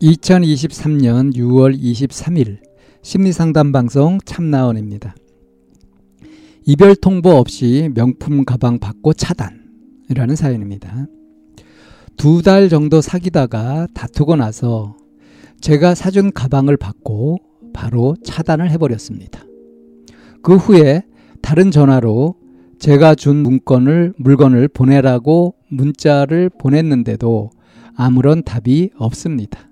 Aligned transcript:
2023년 0.00 1.34
6월 1.34 1.78
23일 1.78 2.58
심리상담 3.02 3.72
방송 3.72 4.18
참나원입니다. 4.24 5.14
이별 6.66 6.96
통보 6.96 7.30
없이 7.30 7.90
명품 7.94 8.44
가방 8.44 8.78
받고 8.78 9.14
차단이라는 9.14 10.36
사연입니다. 10.36 11.06
두 12.16 12.42
달 12.42 12.68
정도 12.68 13.00
사귀다가 13.00 13.86
다투고 13.94 14.36
나서 14.36 14.96
제가 15.60 15.94
사준 15.94 16.32
가방을 16.32 16.76
받고 16.76 17.38
바로 17.72 18.16
차단을 18.24 18.70
해버렸습니다. 18.70 19.44
그 20.42 20.56
후에 20.56 21.04
다른 21.42 21.70
전화로 21.70 22.34
제가 22.78 23.14
준 23.14 23.36
문건을 23.36 24.14
물건을 24.18 24.68
보내라고 24.68 25.54
문자를 25.68 26.50
보냈는데도 26.50 27.50
아무런 27.94 28.42
답이 28.42 28.90
없습니다. 28.96 29.65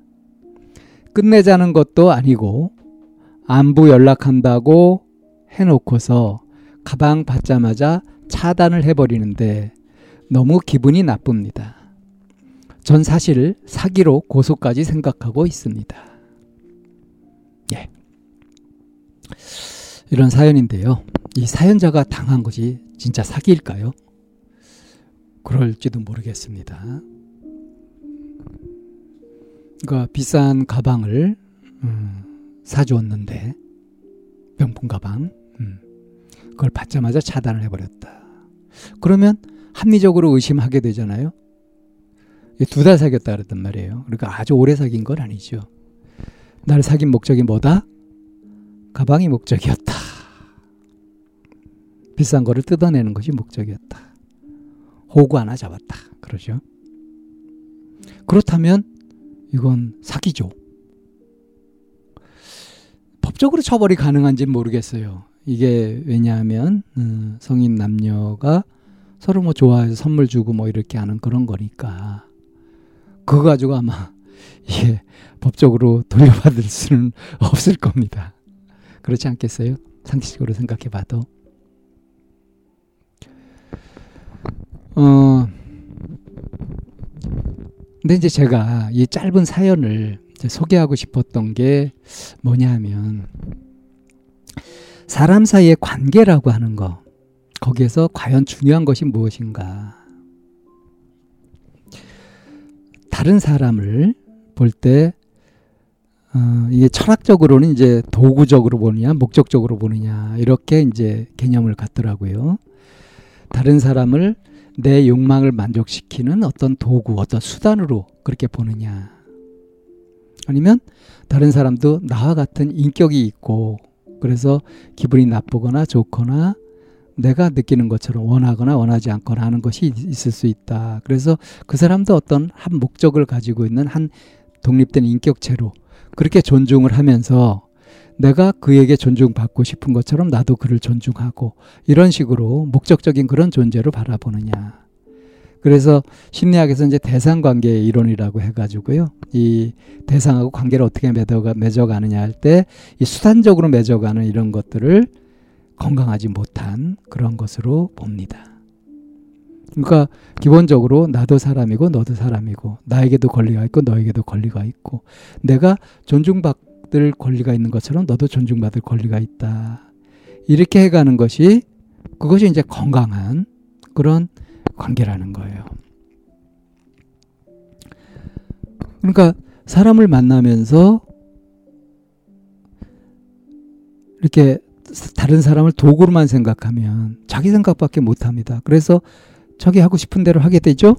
끝내자는 1.15 1.73
것도 1.73 2.11
아니고 2.11 2.73
안부 3.47 3.89
연락한다고 3.89 5.03
해놓고서 5.51 6.43
가방 6.83 7.25
받자마자 7.25 8.03
차단을 8.29 8.85
해버리는데 8.85 9.73
너무 10.31 10.59
기분이 10.59 11.03
나쁩니다. 11.03 11.77
전 12.83 13.03
사실 13.05 13.55
사기로 13.65 14.23
고소까지 14.29 14.85
생각하고 14.85 15.47
있습니다. 15.47 15.97
예. 17.75 17.89
이런 20.11 20.29
사연인데요. 20.31 21.03
이 21.37 21.47
사연자가 21.47 22.05
당한 22.05 22.43
것이 22.43 22.79
진짜 22.99 23.23
사기일까요? 23.23 23.93
그럴지도 25.43 26.01
모르겠습니다. 26.01 27.01
그러니까 29.87 30.09
비싼 30.13 30.67
가방을 30.67 31.37
음, 31.83 32.61
사주었는데 32.65 33.55
명품 34.59 34.89
가방 34.89 35.31
음, 35.61 35.79
그걸 36.51 36.71
받자마자 36.71 37.21
차단을 37.21 37.63
해버렸다. 37.65 38.25
그러면 39.01 39.37
합리적으로 39.75 40.31
의심하게 40.35 40.81
되잖아요. 40.81 41.33
두 42.71 42.85
달 42.85 42.97
사귀었다 42.99 43.33
그랬단 43.33 43.59
말이에요. 43.59 44.05
그러니까 44.07 44.41
아주 44.41 44.55
오래 44.55 44.75
사귄 44.77 45.05
건 45.05 45.19
아니죠. 45.21 45.61
나를 46.67 46.83
사귄 46.83 47.11
목적이 47.11 47.43
뭐다? 47.43 47.85
가방이 48.95 49.29
목적이었다. 49.29 49.93
비싼 52.17 52.45
거를 52.45 52.63
뜯어내는 52.63 53.13
것이 53.13 53.33
목적이었다. 53.33 54.15
호구 55.15 55.37
하나 55.37 55.57
잡았다. 55.57 55.97
그러죠. 56.21 56.61
그렇다면 58.27 58.94
이건 59.55 59.95
사기죠. 60.03 60.51
법적으로 63.23 63.63
처벌이 63.63 63.95
가능한지 63.95 64.47
모르겠어요. 64.47 65.25
이게 65.47 66.03
왜냐하면 66.07 66.83
음, 66.97 67.37
성인 67.41 67.77
남녀가 67.77 68.65
서로 69.21 69.43
뭐 69.43 69.53
좋아해서 69.53 69.95
선물 69.95 70.27
주고 70.27 70.53
뭐 70.53 70.69
이렇게 70.69 70.99
하는 70.99 71.21
그런 71.21 71.47
거니까 71.47 72.27
그거 73.25 73.43
가지고 73.45 73.77
아마 73.77 74.13
이게 74.69 75.01
법적으로 75.41 76.03
돌려받을 76.09 76.63
수는 76.65 77.13
없을 77.39 77.77
겁니다. 77.77 78.35
그렇지 79.03 79.29
않겠어요? 79.29 79.77
상식적으로 80.03 80.53
생각해 80.53 80.89
봐도. 80.91 81.23
어, 84.97 85.47
근데 88.05 88.17
이제 88.17 88.29
제가 88.29 88.91
이 88.93 89.07
짧은 89.07 89.47
사연을 89.47 90.19
소개하고 90.47 90.95
싶었던 90.95 91.55
게 91.55 91.95
뭐냐 92.43 92.71
하면 92.75 93.27
사람 95.07 95.47
사이의 95.47 95.79
관계라고 95.81 96.51
하는 96.51 96.77
거. 96.77 97.03
거기에서 97.63 98.11
과연 98.13 98.45
중요한 98.45 98.85
것이 98.85 99.07
무엇인가. 99.07 99.97
다른 103.11 103.39
사람을 103.39 104.15
볼때 104.55 105.15
어, 106.35 106.69
이게 106.71 106.91
철학적으로는 106.91 107.71
이제 107.71 108.03
도구적으로 108.11 108.77
보느냐 108.77 109.15
목적적으로 109.15 109.79
보느냐 109.79 110.37
이렇게 110.37 110.83
이제 110.83 111.27
개념을 111.39 111.75
갖더라고요. 111.75 112.59
다른 113.49 113.79
사람을 113.79 114.37
내 114.77 115.07
욕망을 115.07 115.53
만족시키는 115.53 116.43
어떤 116.43 116.77
도구, 116.77 117.15
어떤 117.19 117.41
수단으로 117.41 118.07
그렇게 118.23 118.47
보느냐. 118.47 119.15
아니면 120.47 120.81
다른 121.29 121.51
사람도 121.51 122.01
나와 122.03 122.35
같은 122.35 122.77
인격이 122.77 123.21
있고 123.27 123.79
그래서 124.21 124.61
기분이 124.97 125.27
나쁘거나 125.27 125.87
좋거나 125.87 126.55
내가 127.17 127.51
느끼는 127.51 127.89
것처럼 127.89 128.27
원하거나 128.27 128.77
원하지 128.77 129.11
않거나 129.11 129.43
하는 129.43 129.63
것이 129.63 129.93
있을 129.97 130.33
수 130.33 130.47
있다. 130.47 131.01
그래서 131.05 131.39
그 131.67 131.77
사람도 131.77 132.15
어떤 132.15 132.51
한 132.53 132.79
목적을 132.79 133.25
가지고 133.27 133.67
있는 133.67 133.87
한 133.87 134.11
독립된 134.63 135.05
인격체로 135.05 135.73
그렇게 136.17 136.41
존중을 136.41 136.93
하면서 136.93 137.64
내가 138.19 138.53
그에게 138.53 138.97
존중받고 138.97 139.65
싶은 139.65 139.93
것처럼 139.93 140.29
나도 140.29 140.57
그를 140.57 140.79
존중하고 140.79 141.55
이런 141.87 142.11
식으로 142.11 142.67
목적적인 142.67 143.27
그런 143.27 143.51
존재로 143.51 143.91
바라보느냐. 143.91 144.85
그래서 145.61 146.03
심리학에서 146.31 146.85
이제 146.87 146.99
대상 146.99 147.41
관계 147.41 147.81
이론이라고 147.81 148.43
해가지고요. 148.43 149.09
이 149.33 149.73
대상하고 150.07 150.51
관계를 150.51 150.85
어떻게 150.85 151.11
맺어가, 151.11 151.55
맺어가느냐 151.57 152.21
할 152.21 152.33
때 152.41 152.67
이 153.01 153.05
수단적으로 153.05 153.69
맺어가는 153.69 154.27
이런 154.27 154.53
것들을 154.53 155.07
건강하지 155.77 156.29
못한 156.29 156.97
그런 157.09 157.37
것으로 157.37 157.91
봅니다. 157.97 158.45
그러니까 159.73 160.07
기본적으로 160.41 161.09
나도 161.09 161.39
사람이고 161.39 161.89
너도 161.89 162.15
사람이고 162.15 162.79
나에게도 162.85 163.29
권리가 163.29 163.65
있고 163.65 163.81
너에게도 163.81 164.23
권리가 164.23 164.65
있고 164.65 165.03
내가 165.43 165.77
존중받 166.05 166.59
받을 166.95 167.11
권리가 167.11 167.53
있는 167.53 167.73
것처럼 167.73 168.07
너도 168.07 168.29
존중받을 168.29 168.81
권리가 168.81 169.19
있다. 169.19 169.83
이렇게 170.47 170.85
해가는 170.85 171.17
것이 171.17 171.63
그것이 172.21 172.47
이제 172.47 172.63
건강한 172.63 173.47
그런 173.95 174.29
관계라는 174.77 175.33
거예요. 175.33 175.65
그러니까 179.01 179.35
사람을 179.67 180.07
만나면서 180.07 181.01
이렇게 184.21 184.59
다른 185.17 185.43
사람을 185.43 185.73
도구로만 185.73 186.29
생각하면 186.29 187.19
자기 187.27 187.51
생각밖에 187.51 188.01
못 188.01 188.25
합니다. 188.25 188.61
그래서 188.63 189.01
자기 189.59 189.81
하고 189.81 189.97
싶은 189.97 190.23
대로 190.23 190.41
하게 190.41 190.61
되죠? 190.61 190.97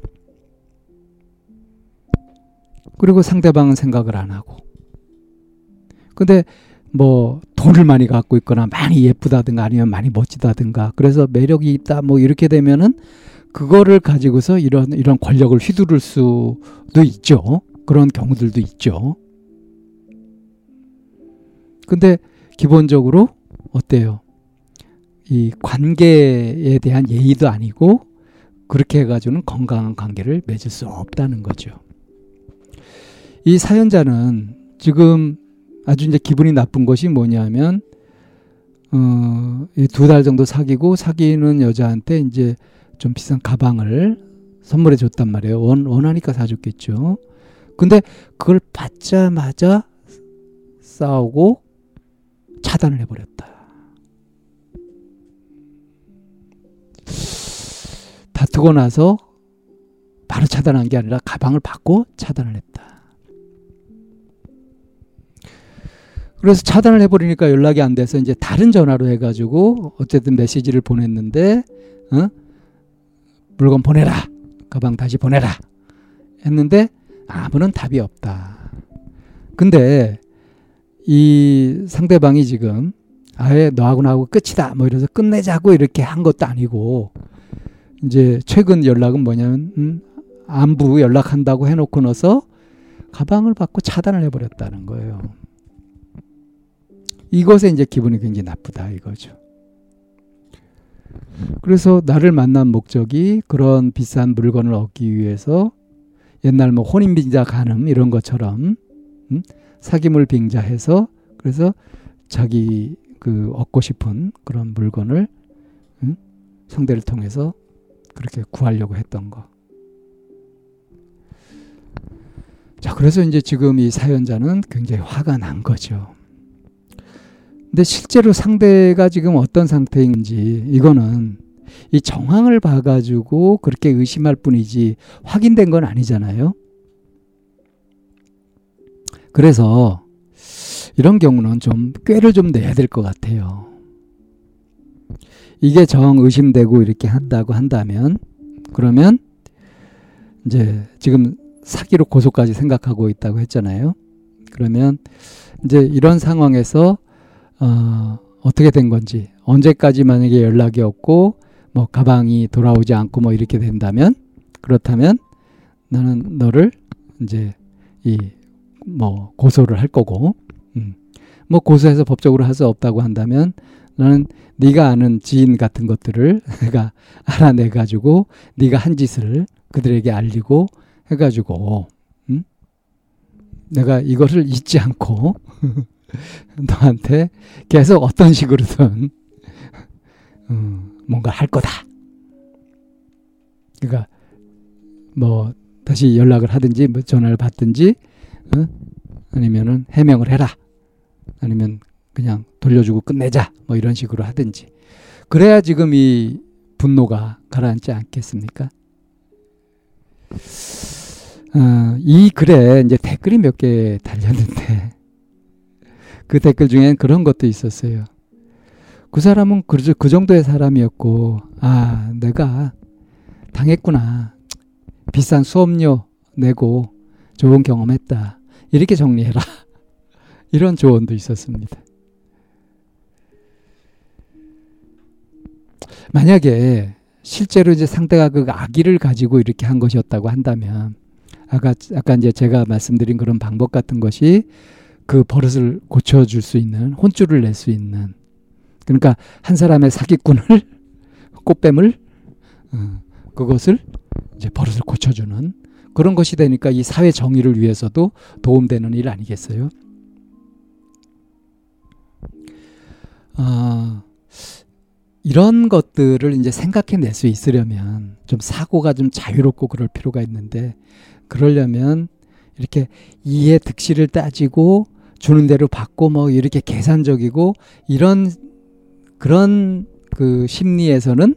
그리고 2.98 3.22
상대방은 3.22 3.76
생각을 3.76 4.18
안 4.18 4.32
하고. 4.32 4.65
근데 6.16 6.44
뭐 6.92 7.42
돈을 7.56 7.84
많이 7.84 8.08
갖고 8.08 8.38
있거나 8.38 8.68
많이 8.68 9.04
예쁘다든가 9.04 9.64
아니면 9.64 9.90
많이 9.90 10.10
멋지다든가 10.10 10.94
그래서 10.96 11.28
매력이 11.30 11.74
있다 11.74 12.02
뭐 12.02 12.20
이렇게 12.20 12.48
되면은 12.48 12.94
그거를 13.52 14.00
가지고서 14.00 14.60
이런 14.60 14.92
이런 14.94 15.18
권력을 15.20 15.58
휘두를 15.58 16.00
수도 16.00 17.04
있죠. 17.04 17.62
그런 17.86 18.08
경우들도 18.08 18.60
있죠. 18.62 19.16
근데 21.88 22.18
기본적으로 22.58 23.30
어때요? 23.72 24.22
이 25.30 25.52
관계에 25.62 26.80
대한 26.80 27.10
예의도 27.10 27.48
아니고 27.48 28.02
그렇게 28.68 29.00
해가지고는 29.02 29.44
건강한 29.46 29.96
관계를 29.96 30.42
맺을 30.46 30.72
수 30.72 30.88
없다는 30.88 31.44
거죠. 31.44 31.80
이 33.44 33.58
사연자는 33.58 34.58
지금 34.80 35.38
아주 35.86 36.06
이제 36.06 36.18
기분이 36.18 36.52
나쁜 36.52 36.86
것이 36.86 37.08
뭐냐면 37.10 37.82
어, 38.92 39.68
두 39.92 40.08
달 40.08 40.24
정도 40.24 40.46
사귀고 40.46 40.96
사귀는 40.96 41.62
여자한테 41.62 42.20
이제 42.20 42.56
좀 42.98 43.14
비싼 43.14 43.40
가방을 43.42 44.24
선물해 44.62 44.96
줬단 44.96 45.30
말이에요. 45.32 45.62
원, 45.62 45.86
원하니까 45.86 46.34
사줬겠죠. 46.34 47.18
근데 47.78 48.02
그걸 48.38 48.60
받자마자 48.74 49.84
싸우고 50.82 51.62
차단을 52.64 53.00
해버렸다. 53.02 53.46
다투고 58.34 58.74
나서 58.74 59.18
바로 60.28 60.46
차단한 60.48 60.90
게 60.90 60.98
아니라 60.98 61.20
가방을 61.24 61.60
받고 61.60 62.06
차단을 62.18 62.56
했다. 62.56 62.75
그래서 66.46 66.62
차단을 66.62 67.02
해버리니까 67.02 67.50
연락이 67.50 67.82
안 67.82 67.96
돼서 67.96 68.20
이제 68.20 68.36
다른 68.36 68.72
전화로 68.72 69.08
해가지고 69.08 69.94
어쨌든 69.98 70.36
메시지를 70.36 70.80
보냈는데, 70.80 71.64
어? 72.12 72.28
물건 73.58 73.82
보내라. 73.82 74.14
가방 74.70 74.96
다시 74.96 75.18
보내라. 75.18 75.50
했는데 76.46 76.90
아무런 77.26 77.72
답이 77.72 78.00
없다. 78.00 78.60
근데 79.56 80.20
이 81.08 81.86
상대방이 81.88 82.46
지금 82.46 82.92
아예 83.38 83.72
너하고 83.74 84.04
나하고 84.04 84.28
끝이다. 84.28 84.76
뭐 84.76 84.86
이래서 84.86 85.08
끝내자고 85.08 85.74
이렇게 85.74 86.04
한 86.04 86.22
것도 86.22 86.46
아니고 86.46 87.10
이제 88.04 88.40
최근 88.46 88.86
연락은 88.86 89.24
뭐냐면 89.24 89.72
음, 89.80 90.02
안부 90.46 91.02
연락한다고 91.02 91.68
해놓고 91.68 92.02
나서 92.02 92.44
가방을 93.12 93.56
받고 93.56 93.82
차단을 93.82 94.22
해버렸다는 94.26 94.86
거예요. 94.86 95.22
이것에 97.36 97.68
이제 97.68 97.84
기분이 97.84 98.20
굉장히 98.20 98.44
나쁘다 98.44 98.92
이거죠. 98.92 99.38
그래서 101.62 102.02
나를 102.06 102.32
만난 102.32 102.70
목적이 102.70 103.42
그런 103.48 103.92
비싼 103.92 104.34
물건을 104.36 104.74
얻기 104.74 105.14
위해서 105.14 105.74
옛날 106.46 106.72
뭐 106.72 106.86
혼인빈자 106.86 107.44
간음 107.44 107.90
이런 107.90 108.10
것처럼 108.10 108.78
음? 109.32 109.44
사기물 109.82 110.26
빙자해서 110.26 111.10
그래서 111.38 111.74
자기 112.30 112.96
그 113.20 113.52
얻고 113.54 113.82
싶은 113.82 114.32
그런 114.46 114.74
물건을 114.74 115.28
음? 116.04 116.16
상대를 116.70 117.02
통해서 117.02 117.54
그렇게 118.14 118.44
구하려고 118.50 118.96
했던 118.96 119.30
거. 119.30 119.46
자, 122.80 122.96
그래서 122.96 123.22
이제 123.24 123.42
지금 123.42 123.80
이 123.80 123.92
사연자는 123.92 124.62
굉장히 124.70 125.02
화가 125.02 125.38
난 125.38 125.64
거죠. 125.64 126.16
근데 127.76 127.84
실제로 127.84 128.32
상대가 128.32 129.10
지금 129.10 129.36
어떤 129.36 129.68
상태인지 129.68 130.64
이거는 130.70 131.40
이 131.92 132.00
정황을 132.00 132.62
봐가지고 132.62 133.58
그렇게 133.58 133.90
의심할 133.90 134.38
뿐이지 134.38 134.96
확인된 135.24 135.72
건 135.72 135.84
아니잖아요. 135.84 136.54
그래서 139.34 140.06
이런 140.96 141.20
경우는 141.20 141.60
좀 141.60 141.92
꾀를 142.06 142.32
좀 142.32 142.54
내야 142.54 142.74
될 142.74 142.88
것 142.88 143.02
같아요. 143.02 143.68
이게 145.60 145.86
정 145.86 146.20
의심되고 146.20 146.82
이렇게 146.82 147.10
한다고 147.10 147.54
한다면 147.54 148.18
그러면 148.72 149.20
이제 150.46 150.82
지금 151.00 151.36
사기로 151.66 152.06
고소까지 152.06 152.54
생각하고 152.54 153.10
있다고 153.10 153.42
했잖아요. 153.42 153.96
그러면 154.52 154.98
이제 155.66 155.82
이런 155.82 156.20
상황에서 156.20 157.00
어, 157.60 158.18
어떻게 158.42 158.72
된 158.72 158.90
건지 158.90 159.30
언제까지 159.44 160.04
만약에 160.04 160.42
연락이 160.42 160.82
없고 160.82 161.38
뭐 161.72 161.88
가방이 161.88 162.48
돌아오지 162.52 162.94
않고 162.94 163.22
뭐 163.22 163.34
이렇게 163.34 163.60
된다면 163.60 164.16
그렇다면 164.62 165.18
나는 165.90 166.38
너를 166.38 166.72
이제 167.22 167.54
이 168.04 168.18
뭐 168.86 169.34
고소를 169.36 169.80
할 169.80 169.88
거고 169.88 170.36
음. 170.78 170.96
뭐 171.48 171.60
고소해서 171.60 172.04
법적으로 172.04 172.46
할 172.46 172.54
수 172.54 172.66
없다고 172.68 173.02
한다면 173.02 173.54
나는 173.96 174.28
네가 174.58 174.88
아는 174.88 175.20
지인 175.20 175.58
같은 175.58 175.88
것들을 175.88 176.42
내가 176.62 176.94
알아내 177.26 177.70
가지고 177.70 178.28
네가 178.56 178.78
한 178.78 178.96
짓을 178.96 179.46
그들에게 179.72 180.12
알리고 180.12 180.68
해 181.12 181.16
가지고 181.16 181.88
음? 182.30 182.44
내가 183.70 184.00
이것을 184.00 184.48
잊지 184.48 184.80
않고 184.80 185.36
너한테 186.58 187.30
계속 187.70 188.04
어떤 188.04 188.34
식으로든 188.34 189.10
음, 190.50 190.98
뭔가 191.08 191.32
할 191.32 191.48
거다. 191.48 191.70
그러니까 193.80 194.08
뭐 195.16 195.54
다시 195.84 196.18
연락을 196.18 196.50
하든지 196.54 196.88
뭐 196.88 197.02
전화를 197.02 197.38
받든지 197.38 197.96
어? 198.56 198.68
아니면은 199.32 199.86
해명을 199.92 200.30
해라. 200.30 200.48
아니면 201.40 201.80
그냥 202.14 202.46
돌려주고 202.60 203.02
끝내자. 203.02 203.52
뭐 203.68 203.76
이런 203.76 203.94
식으로 203.94 204.24
하든지. 204.24 204.68
그래야 205.30 205.62
지금 205.62 205.94
이 205.94 206.40
분노가 206.78 207.40
가라앉지 207.50 207.92
않겠습니까? 207.92 208.70
어, 211.56 211.98
이 212.00 212.30
글에 212.30 212.82
이제 212.86 212.98
댓글이 213.02 213.38
몇 213.38 213.58
개 213.58 213.98
달렸는데 214.04 214.92
그 216.28 216.40
댓글 216.40 216.68
중엔 216.68 216.98
그런 216.98 217.24
것도 217.24 217.48
있었어요. 217.48 218.06
그 219.12 219.22
사람은 219.22 219.64
그, 219.68 219.78
그 219.94 220.10
정도의 220.10 220.44
사람이었고, 220.44 221.40
아, 221.62 222.12
내가 222.20 222.74
당했구나. 223.54 224.34
비싼 225.14 225.44
수업료 225.44 226.06
내고 226.36 226.92
좋은 227.38 227.64
경험했다. 227.64 228.40
이렇게 228.72 228.96
정리해라. 228.96 229.40
이런 230.52 230.76
조언도 230.76 231.14
있었습니다. 231.14 231.78
만약에 236.12 236.96
실제로 237.24 237.72
이제 237.72 237.86
상대가 237.86 238.30
그 238.30 238.46
아기를 238.48 239.00
가지고 239.00 239.40
이렇게 239.40 239.66
한 239.66 239.80
것이었다고 239.80 240.30
한다면 240.30 240.96
아까 241.48 241.74
아까 241.96 242.16
이제 242.16 242.32
제가 242.32 242.66
말씀드린 242.68 243.18
그런 243.18 243.40
방법 243.40 243.72
같은 243.72 244.00
것이 244.00 244.48
그 245.06 245.24
버릇을 245.24 245.80
고쳐줄 245.88 246.42
수 246.42 246.58
있는 246.58 246.94
혼쭐을 246.94 247.42
낼 247.42 247.54
수 247.54 247.70
있는 247.70 248.14
그러니까 248.86 249.16
한 249.42 249.56
사람의 249.56 249.92
사기꾼을 249.92 250.44
꽃뱀을 251.44 251.98
어, 252.74 253.02
그것을 253.36 253.80
이제 254.36 254.50
버릇을 254.50 254.82
고쳐주는 254.82 255.54
그런 255.94 256.16
것이 256.16 256.36
되니까 256.36 256.70
이 256.70 256.84
사회 256.84 257.12
정의를 257.12 257.60
위해서도 257.60 258.12
도움되는 258.42 258.94
일 258.94 259.10
아니겠어요? 259.10 259.70
어, 263.38 264.04
이런 265.24 265.70
것들을 265.70 266.34
이제 266.34 266.52
생각해낼 266.52 267.14
수 267.14 267.28
있으려면 267.28 268.18
좀 268.26 268.40
사고가 268.40 268.94
좀 268.94 269.10
자유롭고 269.10 269.68
그럴 269.68 269.88
필요가 269.88 270.22
있는데 270.22 270.76
그러려면 271.28 272.08
이렇게 272.58 272.88
이해 273.24 273.58
득실을 273.58 274.08
따지고 274.08 274.86
주는 275.26 275.48
대로 275.48 275.68
받고 275.68 276.12
뭐 276.12 276.30
이렇게 276.30 276.62
계산적이고 276.64 277.56
이런 277.88 278.32
그런 279.18 279.88
그 280.12 280.46
심리에서는 280.46 281.34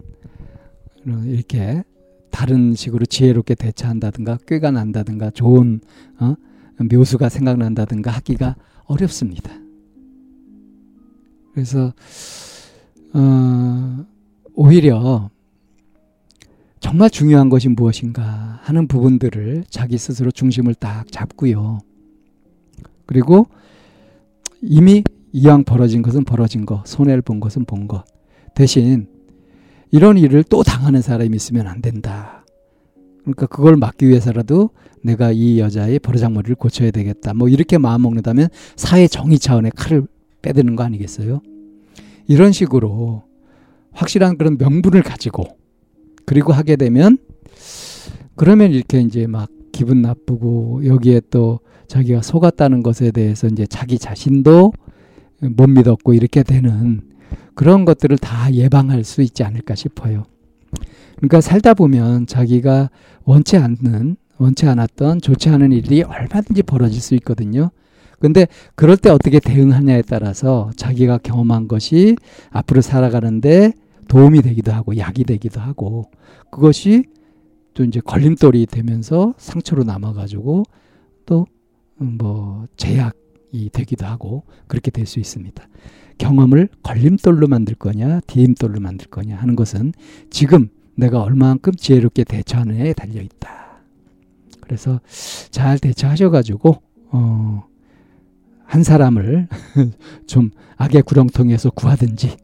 이렇게 1.25 1.83
다른 2.31 2.75
식으로 2.75 3.07
지혜롭게 3.07 3.55
대처한다든가 3.55 4.41
꾀가 4.47 4.73
난다든가 4.73 5.31
좋은 5.31 5.81
어? 6.21 6.35
묘수가 6.85 7.31
생각난다든가 7.31 8.11
하기가 8.11 8.57
어렵습니다. 8.85 9.51
그래서 11.55 11.95
어, 13.15 14.05
오히려 14.53 15.31
정말 16.81 17.09
중요한 17.09 17.49
것이 17.49 17.69
무엇인가 17.69 18.61
하는 18.65 18.87
부분들을 18.87 19.65
자기 19.71 19.97
스스로 19.97 20.31
중심을 20.31 20.75
딱 20.75 21.11
잡고요. 21.11 21.79
그리고 23.07 23.47
이미 24.63 25.05
이왕 25.33 25.65
벌어진 25.65 26.03
것은 26.03 26.25
벌어진 26.25 26.67
거, 26.67 26.83
손해를 26.87 27.23
본 27.23 27.41
것은 27.41 27.65
본 27.65 27.87
것. 27.87 28.05
대신 28.55 29.07
이런 29.91 30.19
일을 30.19 30.45
또 30.45 30.63
당하는 30.63 31.01
사람이 31.01 31.35
있으면 31.37 31.67
안 31.67 31.81
된다. 31.81 32.45
그러니까 33.23 33.47
그걸 33.47 33.77
막기 33.77 34.09
위해서라도 34.09 34.71
내가 35.03 35.33
이 35.33 35.59
여자의 35.59 35.99
버르장머리를 35.99 36.57
고쳐야 36.57 36.91
되겠다. 36.91 37.35
뭐 37.35 37.49
이렇게 37.49 37.79
마음 37.79 38.03
먹는다면 38.03 38.49
사회 38.77 39.07
정의 39.07 39.39
차원의 39.39 39.73
칼을 39.77 40.07
빼드는 40.43 40.77
거 40.77 40.83
아니겠어요? 40.85 41.41
이런 42.27 42.53
식으로 42.53 43.25
확실한 43.93 44.39
그런 44.39 44.57
명분을 44.59 45.03
가지고 45.03 45.45
그리고 46.25 46.53
하게 46.53 46.77
되면 46.77 47.19
그러면 48.35 48.73
이렇게 48.73 49.01
이제 49.01 49.27
막 49.27 49.49
기분 49.73 50.03
나쁘고 50.03 50.87
여기에 50.87 51.23
또 51.31 51.61
자기가 51.89 52.23
속았다는 52.23 52.83
것에 52.83 53.11
대해서 53.11 53.49
이제 53.49 53.67
자기 53.67 53.99
자신도 53.99 54.73
못 55.41 55.67
믿었고 55.69 56.15
이렇게 56.15 56.43
되는 56.43 57.01
그런 57.55 57.85
것들을 57.85 58.17
다 58.19 58.53
예방할 58.53 59.05
수 59.05 59.23
있지 59.23 59.43
않을까 59.43 59.75
싶어요. 59.75 60.25
그러니까 61.17 61.41
살다 61.41 61.75
보면 61.75 62.27
자기가 62.27 62.91
원치 63.25 63.57
않는 63.57 64.17
원치 64.37 64.67
않았던 64.67 65.21
좋지 65.21 65.49
않은 65.49 65.73
일이 65.73 66.03
얼마든지 66.03 66.63
벌어질 66.63 67.01
수 67.01 67.15
있거든요. 67.17 67.71
근데 68.21 68.47
그럴 68.75 68.97
때 68.97 69.11
어떻게 69.11 69.41
대응하냐에 69.41 70.03
따라서 70.03 70.71
자기가 70.77 71.19
경험한 71.19 71.69
것이 71.69 72.17
앞으로 72.51 72.81
살아가는데 72.81 73.73
도움이 74.09 74.43
되기도 74.43 74.73
하고 74.73 74.97
약이 74.97 75.25
되기도 75.25 75.61
하고 75.61 76.11
그것이 76.51 77.05
또 77.75 77.85
이제 77.85 78.01
걸림돌이 78.01 78.67
되면서 78.67 79.35
상처로 79.37 79.85
남아가지고 79.85 80.65
또 81.27 81.47
뭐 81.99 82.67
제약이 82.77 83.71
되기도 83.73 84.07
하고 84.07 84.45
그렇게 84.67 84.91
될 84.91 85.07
수 85.07 85.19
있습니다. 85.21 85.69
경험을 86.19 86.69
걸림돌로 86.83 87.47
만들 87.47 87.75
거냐 87.77 88.21
디딤돌로 88.27 88.81
만들 88.81 89.07
거냐 89.07 89.37
하는 89.37 89.55
것은 89.57 89.93
지금 90.31 90.69
내가 90.97 91.23
얼마만큼 91.23 91.75
지혜롭게 91.75 92.25
대처하느냐에 92.25 92.93
달려 92.93 93.23
있다. 93.23 93.83
그래서 94.61 95.01
잘 95.51 95.79
대처하셔가지고 95.79 96.83
어, 97.13 97.65
한 98.65 98.83
사람을 98.83 99.49
좀 100.27 100.51
악의 100.77 101.03
구렁텅이에서 101.03 101.71
구하든지 101.71 102.37